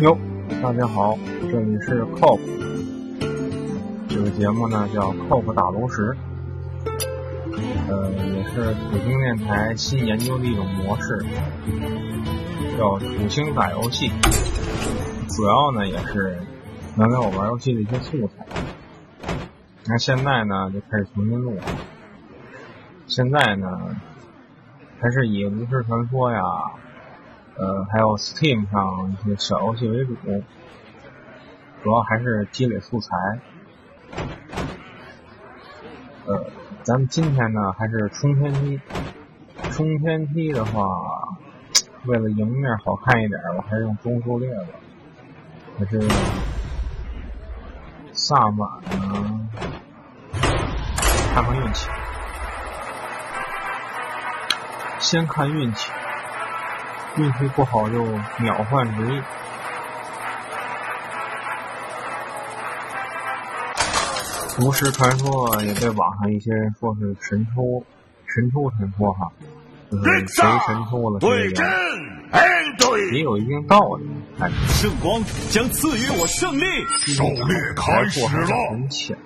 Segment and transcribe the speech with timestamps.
[0.00, 0.16] 哟，
[0.62, 1.14] 大家好，
[1.50, 2.40] 这里是 COP，
[4.08, 6.16] 这个节目呢叫 COP 打炉石，
[7.86, 11.22] 呃，也是土星电台新研究的一种模式，
[12.78, 14.10] 叫土星打游戏，
[15.28, 16.38] 主要呢也是
[16.96, 18.46] 能给我玩游戏的一些素材。
[19.84, 21.58] 那现在呢就开始重新录，
[23.06, 23.66] 现在呢
[24.98, 26.42] 还是以炉石传说呀。
[27.60, 30.14] 呃，还有 Steam 上一些小游戏为主，
[31.82, 33.14] 主要还是积累素材。
[36.24, 36.46] 呃，
[36.82, 38.80] 咱们今天呢还是冲天梯，
[39.72, 40.86] 冲天梯的话，
[42.06, 44.68] 为了赢面好看一点，我还是用中速列吧。
[45.78, 46.00] 可是
[48.14, 49.48] 萨满呢，
[51.34, 51.90] 看看运气，
[54.98, 55.92] 先看运气。
[57.16, 58.04] 运气不好就
[58.38, 59.22] 秒换职业。
[64.60, 67.82] 巫师传说也被网上一些人说是神偷，
[68.26, 69.32] 神偷神说哈，
[69.90, 71.54] 就是谁神偷了谁赢，
[73.12, 74.06] 也有一定道理。
[74.68, 76.64] 圣光将赐予我胜利，
[77.14, 78.46] 狩猎开始了。
[78.70, 79.16] 很浅。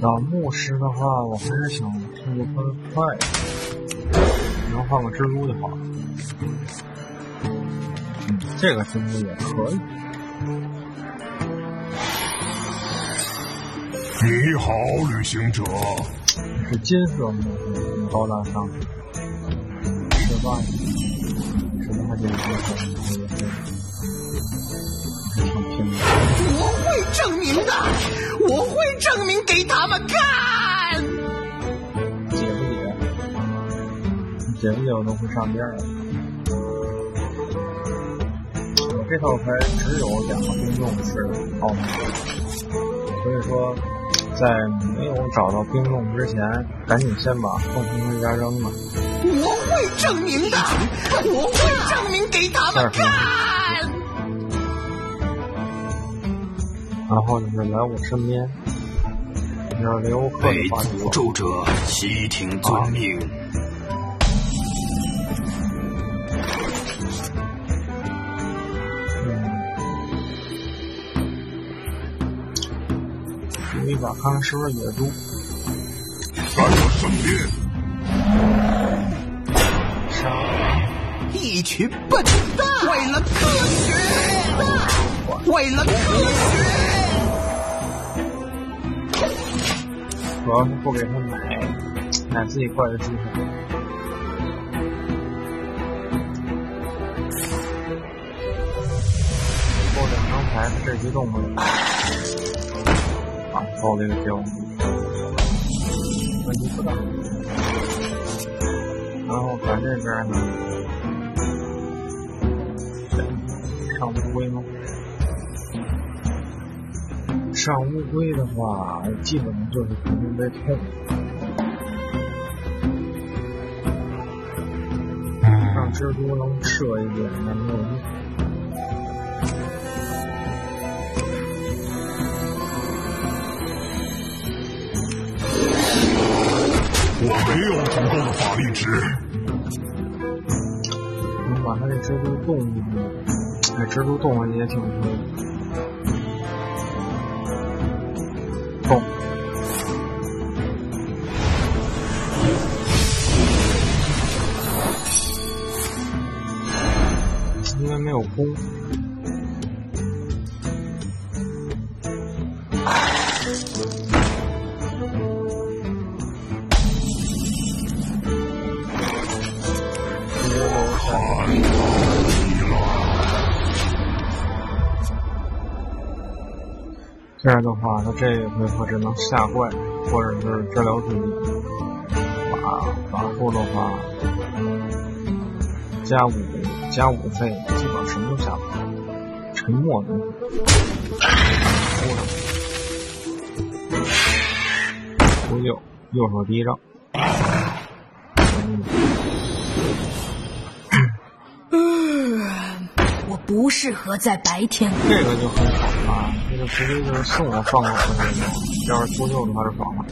[0.00, 1.88] 老牧师的话，我还是想
[2.26, 2.58] 速度更
[2.92, 3.06] 快，
[4.72, 5.78] 能换个蜘蛛就好了。
[6.40, 7.48] 嗯，
[8.60, 9.78] 这个蜘蛛也可以。
[14.24, 14.72] 你好，
[15.08, 15.62] 旅行者。
[16.68, 17.46] 是金色牧师，
[17.94, 18.68] 很高大上。
[20.10, 20.60] 吃饭，
[21.80, 23.14] 吃饭这个地方也是，
[25.36, 25.94] 挺拼的。
[26.58, 27.70] 我会证明的，
[28.48, 30.16] 我会证明给他们看。
[34.66, 35.76] 你解不解我都会上边儿。
[38.90, 39.44] 我这套牌
[39.78, 41.10] 只有两个冰冻是
[41.60, 41.78] 奥秘，
[43.22, 43.76] 所以说
[44.34, 44.42] 在
[44.98, 46.34] 没有找到冰冻之前，
[46.84, 48.68] 赶紧先把凤凰回家扔了。
[49.22, 50.56] 我会证明的，
[51.26, 51.58] 我会
[51.94, 53.06] 证明给他们看。
[57.08, 58.50] 然后就是来我身边，
[59.80, 61.44] 让刘克被诅咒者
[61.84, 63.16] 悉听遵命。
[63.20, 63.26] 赌
[74.06, 75.10] 把，看看是不是野猪。
[76.54, 77.26] 在我身边。
[80.10, 80.30] 杀！
[81.32, 82.24] 一群笨
[82.56, 82.64] 蛋！
[82.88, 83.26] 为了科
[83.82, 83.92] 学，
[85.50, 86.54] 为了科学。
[90.44, 91.36] 主要是不给他买
[92.30, 93.12] 买自己怪的机会。
[99.96, 101.44] 后两张牌，这局动不了。
[103.76, 104.44] 啊，抽了一个标，问
[106.56, 106.92] 题不大。
[109.28, 110.34] 然后咱这边呢，
[113.98, 114.62] 上乌龟吗？
[117.52, 120.78] 上乌龟的话，基本上就是肯定被痛。
[125.74, 127.86] 上蜘蛛能射一点，那没有用。
[137.28, 138.86] 我没有足够的法力值。
[141.48, 143.02] 能把他这蜘蛛动一动，
[143.76, 144.90] 那蜘蛛动了也挺痛。
[148.84, 149.02] 动。
[157.80, 158.46] 因为没有弓。
[177.46, 179.70] 这样的话，他这一回合只能下怪，
[180.10, 181.20] 或者是治疗自己。
[182.60, 183.92] 法法术的话，
[186.02, 186.32] 加五
[186.90, 188.72] 加五费，基本上什么都下不了。
[189.54, 190.18] 沉默能
[195.48, 196.76] 不右右手第一张。
[203.66, 204.92] 不适合在白天。
[205.08, 206.32] 这个就很好啊！
[206.48, 208.46] 这个直接就是送我放过去那种，
[208.86, 210.04] 要是秃鹫的话就爽了。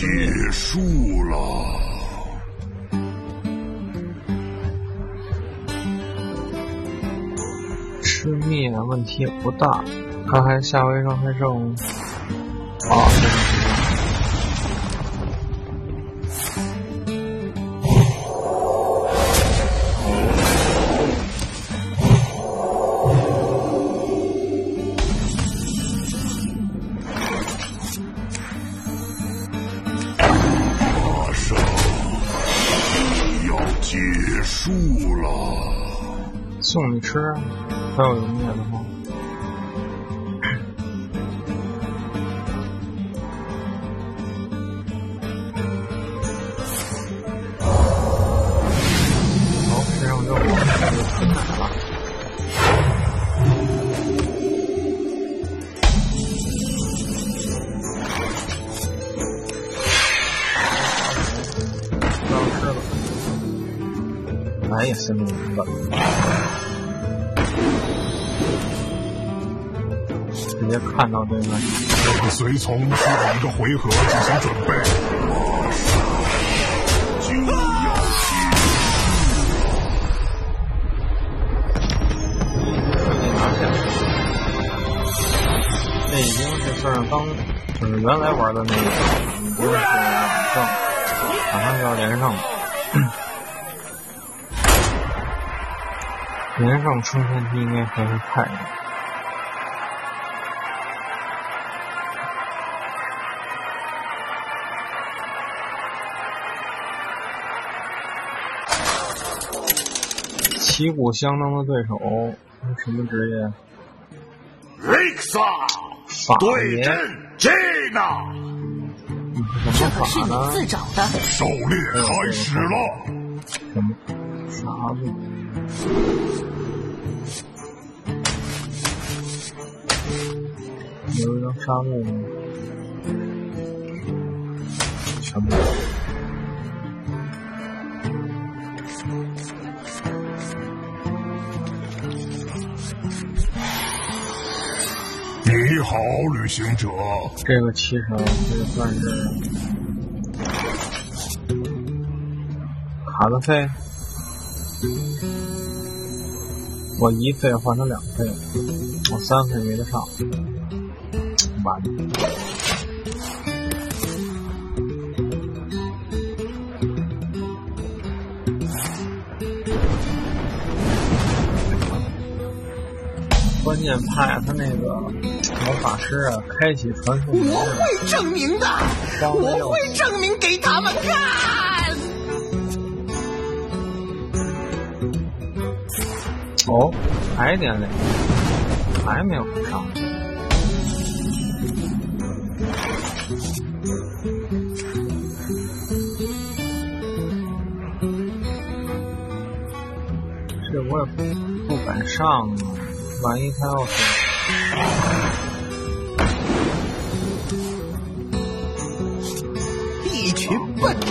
[0.00, 0.06] 结
[0.50, 0.80] 束
[1.24, 1.36] 了。
[8.02, 9.84] 吃面问题也不大，
[10.26, 11.74] 看还下回上还剩
[12.88, 12.92] 啊，
[71.00, 71.42] 看到这个，
[72.28, 74.68] 随从需要一个回合进行准备。
[77.22, 77.30] 就。
[86.10, 87.24] 这已经是算是刚，
[87.80, 88.80] 就是原来玩的那个，
[89.40, 89.78] 已经是马
[90.52, 90.68] 上，
[91.54, 92.36] 马上就要连胜了。
[96.60, 98.50] 连胜春天梯应该还是快的。
[110.80, 111.98] 旗鼓相当的对手，
[112.82, 113.34] 什么职业？
[114.78, 115.38] 瑞克萨
[116.26, 116.38] 法？
[116.38, 116.90] 对阵
[117.36, 117.50] 吉
[117.92, 120.30] 娜，你是什么这可是你？
[120.52, 121.06] 自找的。
[121.20, 121.60] 狩猎
[122.00, 122.72] 开始了。
[123.74, 123.94] 什么
[124.48, 124.62] 啥
[124.94, 125.04] 子？
[131.20, 132.10] 有一张沙漠吗？
[135.20, 135.54] 全部。
[145.82, 145.96] 好，
[146.34, 146.88] 旅行者。
[147.44, 148.16] 这个骑手
[148.50, 149.00] 这算是
[153.06, 153.68] 卡的费，
[156.98, 158.30] 我一费换成两费，
[159.12, 160.02] 我三费没得上，
[173.62, 178.66] 关键怕他那个魔法师啊，开启传送门我会证明的，
[179.34, 181.10] 我会证明给他们看。
[186.68, 186.90] 哦，
[187.36, 187.86] 还点嘞，
[189.04, 189.84] 还没有上。
[200.72, 201.24] 这我也不
[201.68, 202.69] 不敢上啊，
[203.22, 203.92] 万一他要是
[210.10, 211.10] 一群笨蛋！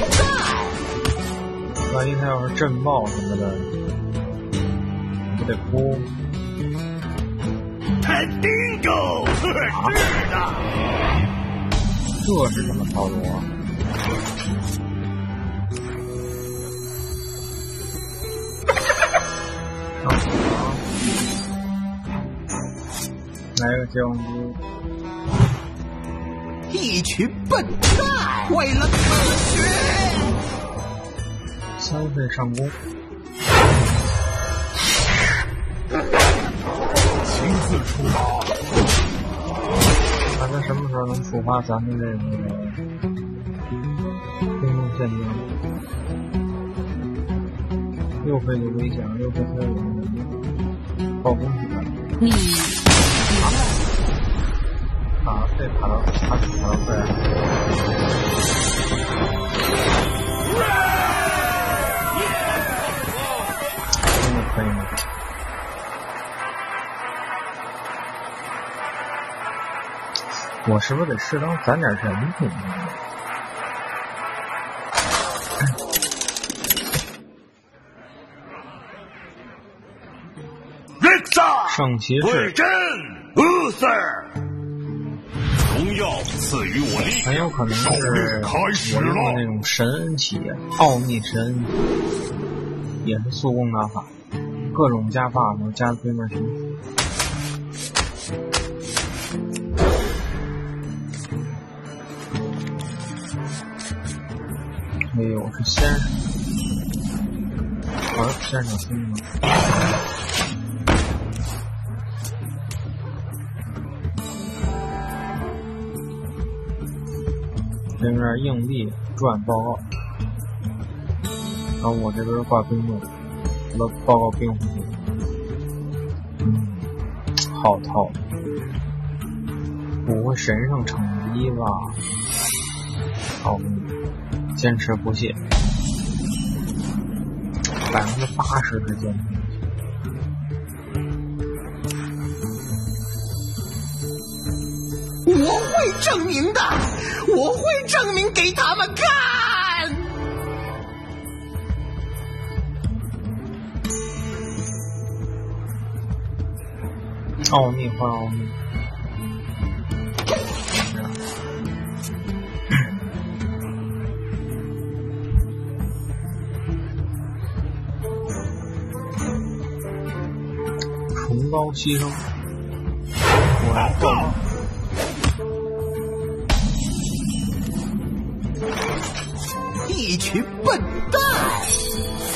[1.93, 3.53] 万一他要是震爆什么的，
[5.37, 5.99] 我得哭。
[8.01, 8.49] 肯定
[8.83, 9.55] 够，是的。
[12.25, 13.15] 这是什么操作
[23.59, 24.21] 来个僵尸，
[26.71, 28.55] 一群笨蛋！
[28.55, 28.93] 为了科
[29.35, 29.61] 学，
[31.77, 32.69] 三费上攻，
[37.25, 38.09] 亲自出马。
[40.39, 42.17] 看他什么时候能触发咱们这个
[44.61, 45.19] 空中陷阱。
[48.25, 49.67] 又费有危险，又费他有
[51.21, 51.67] 暴风雪，
[52.21, 52.31] 你
[55.59, 56.87] 卡费卡到爬爬到费。
[64.05, 64.79] 真的可以吗？
[70.67, 72.55] 我是不是得适当攒点人品呢？
[81.01, 82.65] 瑞克萨圣骑士对阵
[83.35, 84.28] 乌瑟尔，从耀
[86.49, 87.87] 赐予我力很有可能是
[88.95, 90.41] 我用了那种神恩起，
[90.79, 91.63] 奥秘神
[93.05, 94.03] 也是速攻打法，
[94.73, 96.43] 各种加 buff 加对面神。
[105.19, 106.09] 哎呦，是先生，
[108.15, 109.17] 好的，先生听吗？
[117.99, 119.77] 对面硬币转报告，
[121.75, 122.97] 然后我这边挂兵种，
[123.77, 124.65] 我报告冰回去。
[126.39, 126.65] 嗯，
[127.61, 128.09] 好套，
[130.05, 130.97] 不会神圣成
[131.33, 131.65] 绩吧？
[133.43, 133.59] 好，
[134.55, 135.35] 坚持不懈，
[137.91, 139.38] 百分之八十是坚持。
[145.79, 146.59] 会证明的，
[147.37, 149.07] 我会证明给他们看。
[157.51, 158.45] 奥秘换奥秘，
[171.25, 172.11] 崇高牺牲，
[173.63, 174.13] 果然做
[180.09, 181.21] 一群笨蛋！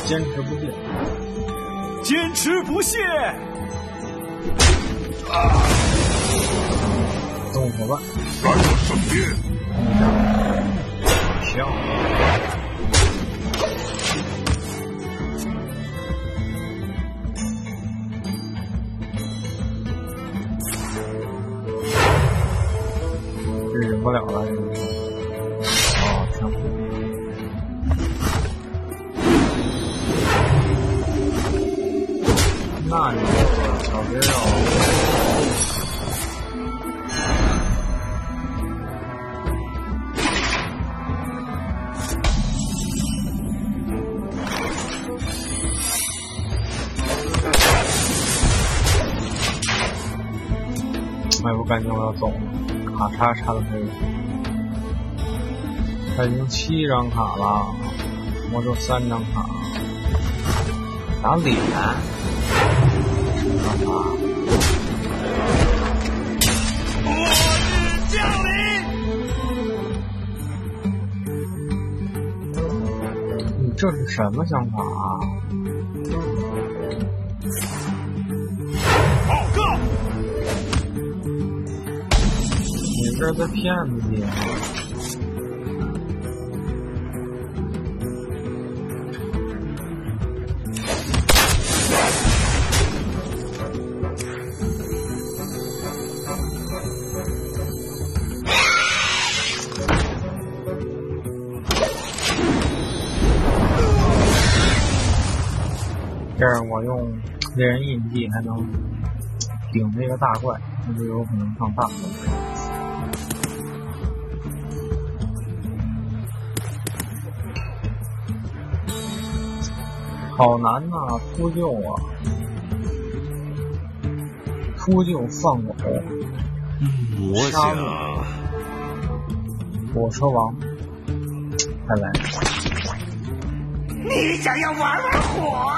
[0.05, 0.71] 坚持不懈，
[2.03, 2.99] 坚持不懈。
[7.51, 7.99] 动伙伴，
[8.43, 9.11] 来我身边，
[11.49, 11.51] 行。
[23.73, 24.45] 这忍不了了，
[56.15, 57.73] 他已经七张卡了，
[58.51, 59.43] 我就三张卡。
[61.23, 61.55] 打脸，
[63.63, 63.93] 干嘛？
[67.03, 67.33] 末日
[68.09, 68.47] 降临！
[73.59, 75.17] 你这是什么想法啊？
[79.27, 79.59] 报告！
[83.01, 84.21] 你这是在骗自己
[106.43, 107.09] 这样我用
[107.55, 108.53] 猎人印记还能
[109.71, 111.93] 顶这个大怪，那就有可能上大怪。
[120.35, 120.97] 好难呐、
[121.37, 121.95] 秃鹫啊！
[124.77, 125.73] 秃鹫放狗，
[127.31, 127.77] 我杀想，
[129.93, 130.53] 火车王，
[131.87, 132.11] 快来！
[134.03, 135.72] 你想要玩玩火？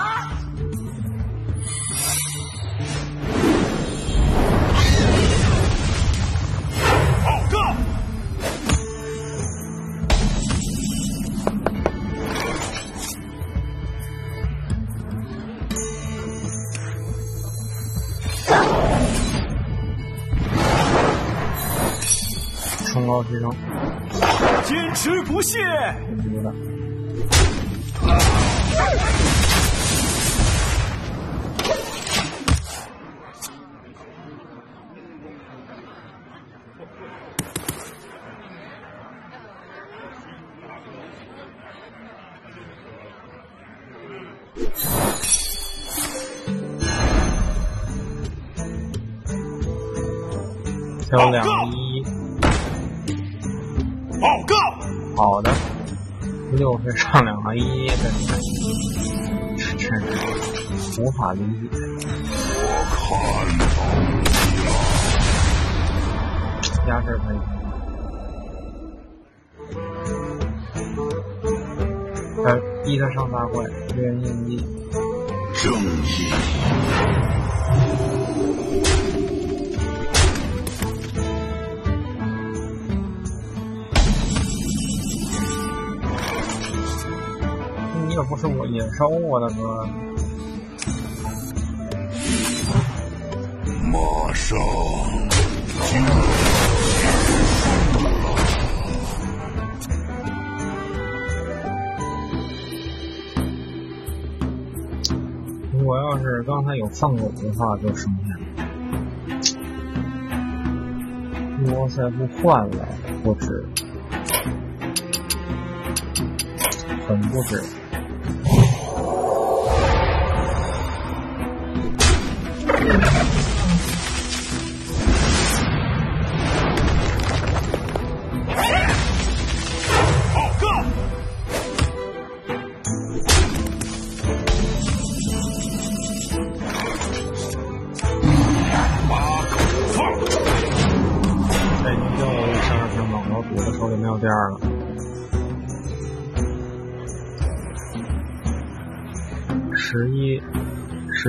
[23.15, 23.49] 冲高提升，
[24.63, 25.59] 坚持不懈！
[26.15, 26.23] 必
[51.41, 51.84] 须
[55.15, 55.49] 好的，
[56.51, 57.93] 不就是上两个一的，
[59.57, 61.45] 真是无法理解。
[62.59, 63.51] 我看到你
[66.59, 67.35] 了，压制可以。
[72.43, 72.45] 他，
[72.83, 73.63] 逼他上大怪，
[73.95, 74.51] 没人应一。
[75.53, 76.05] 正义。
[88.27, 89.87] 不是我野兽啊，大哥！
[93.91, 94.57] 马上
[105.71, 108.35] 如果要是刚才有放狗的话，就省钱。
[111.75, 112.87] 哇塞，不换了，
[113.23, 113.63] 不值，
[117.07, 117.61] 很不值。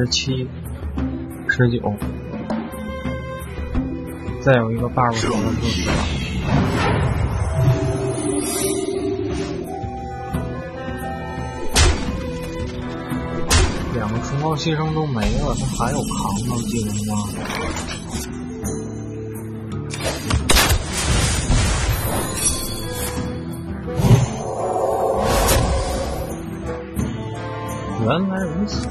[0.07, 0.49] 十七、
[1.49, 1.93] 十九，
[4.41, 5.95] 再有一个 buff 手的就死了。
[13.97, 17.13] 两个崇高牺牲都没了，他还有扛的技能吗？
[28.05, 28.87] 原来如此。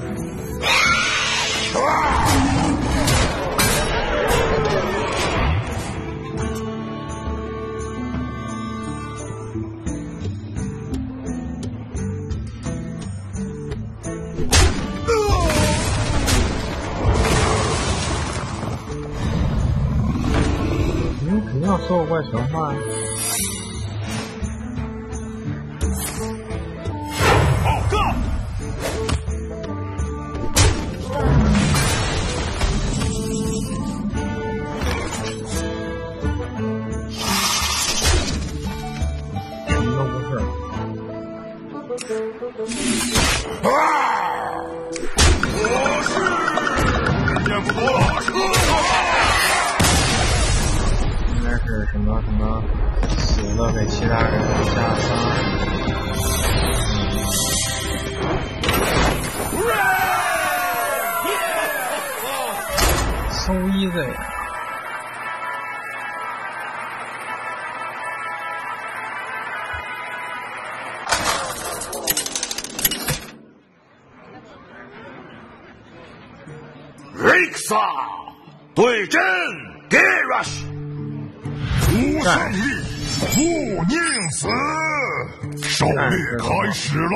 [21.66, 22.32] 嗯，肯定要所有怪全
[63.46, 64.10] So easy。
[77.14, 77.76] 瑞克萨
[78.74, 79.22] 对阵
[79.92, 80.66] Garash，
[81.92, 82.58] 无胜利，
[83.36, 83.38] 不
[83.84, 83.96] 宁
[84.32, 84.48] 死，
[85.62, 85.96] 狩猎
[86.40, 87.16] 开始了。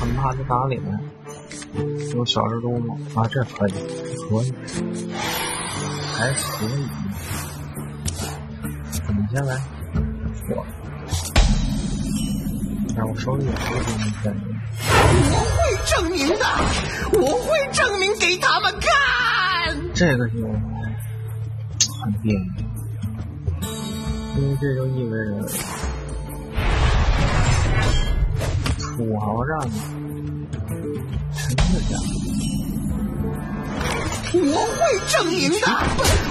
[0.00, 0.80] 很怕他打脸，
[2.14, 2.96] 有小蜘蛛吗？
[3.14, 3.72] 啊，这可以，
[4.28, 4.52] 可以，
[6.14, 6.68] 还可以。
[9.08, 9.60] 你先来，
[10.50, 10.52] 我。
[12.96, 14.04] 让我手里有这个东西。
[14.74, 16.44] 我会证明的，
[17.20, 18.82] 我会证明给他们看。
[19.94, 20.36] 这个就
[22.00, 22.42] 很别扭，
[24.36, 25.30] 因为这就意味着
[28.96, 29.72] 土豪让你
[34.34, 35.56] 我会证明的，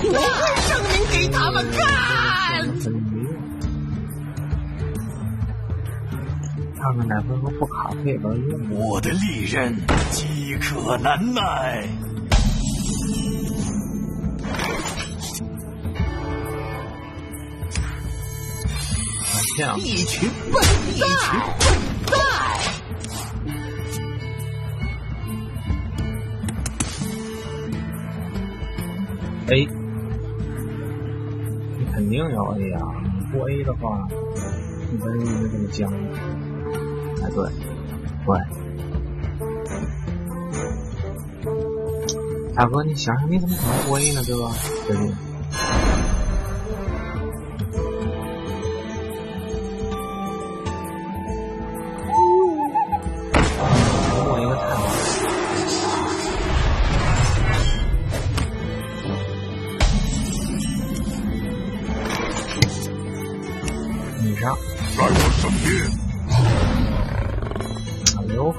[0.03, 1.77] 我会证明给他们看。
[2.84, 3.30] 很没用。
[6.80, 8.49] 看看哪回合不卡可以玩用。
[8.69, 9.75] 我的利刃
[10.12, 11.88] 饥渴难耐。
[19.77, 20.62] 一群笨
[20.99, 21.10] 蛋，
[29.49, 29.65] A，，
[31.79, 32.79] 你肯定要 A 呀、
[33.17, 34.05] 你不 A 的话，
[34.91, 35.89] 你跟人一直这么僵。
[37.23, 37.49] 哎，对，
[38.25, 38.39] 对。
[42.53, 44.21] 大哥，你想想，你怎么可能不 A 呢？
[44.25, 44.51] 对吧？
[44.88, 45.13] 对不对？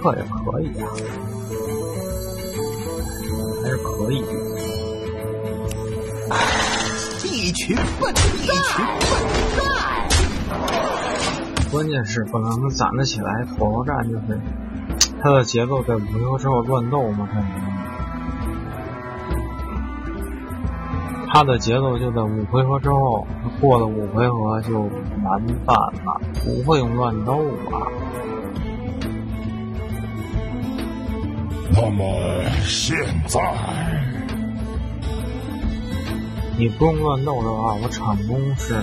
[0.03, 0.05] 边。
[0.05, 0.83] 雷欧克也可以啊，
[3.63, 4.15] 还是可以。
[7.25, 9.11] 一群笨蛋，一群笨
[9.57, 9.61] 蛋。
[11.71, 13.45] 关键是不可能攒得起来。
[13.59, 14.41] 火炮战就是
[15.21, 17.43] 它的节奏在五回合之后乱斗嘛，它
[21.31, 23.27] 它的节奏就在五回合之后，
[23.61, 24.89] 过了五回合就
[25.23, 27.35] 难办了，不会用乱斗
[27.71, 27.87] 啊。
[31.71, 32.05] 那么
[32.65, 33.41] 现在，
[36.59, 38.75] 你不用乱斗的话，我场攻是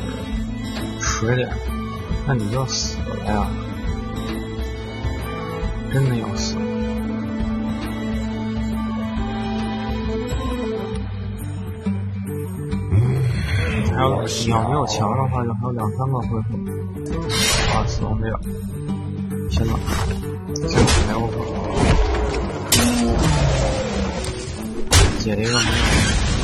[1.02, 1.50] 十点，
[2.28, 3.48] 那你就死了呀，
[5.92, 6.56] 真的要死。
[13.96, 16.58] 还有，你要没有墙的话，就还有两三个回合。
[17.74, 18.40] 啊，死亡这个，
[19.50, 19.80] 行了，
[20.54, 21.20] 现在没有
[25.26, 26.35] 野人让不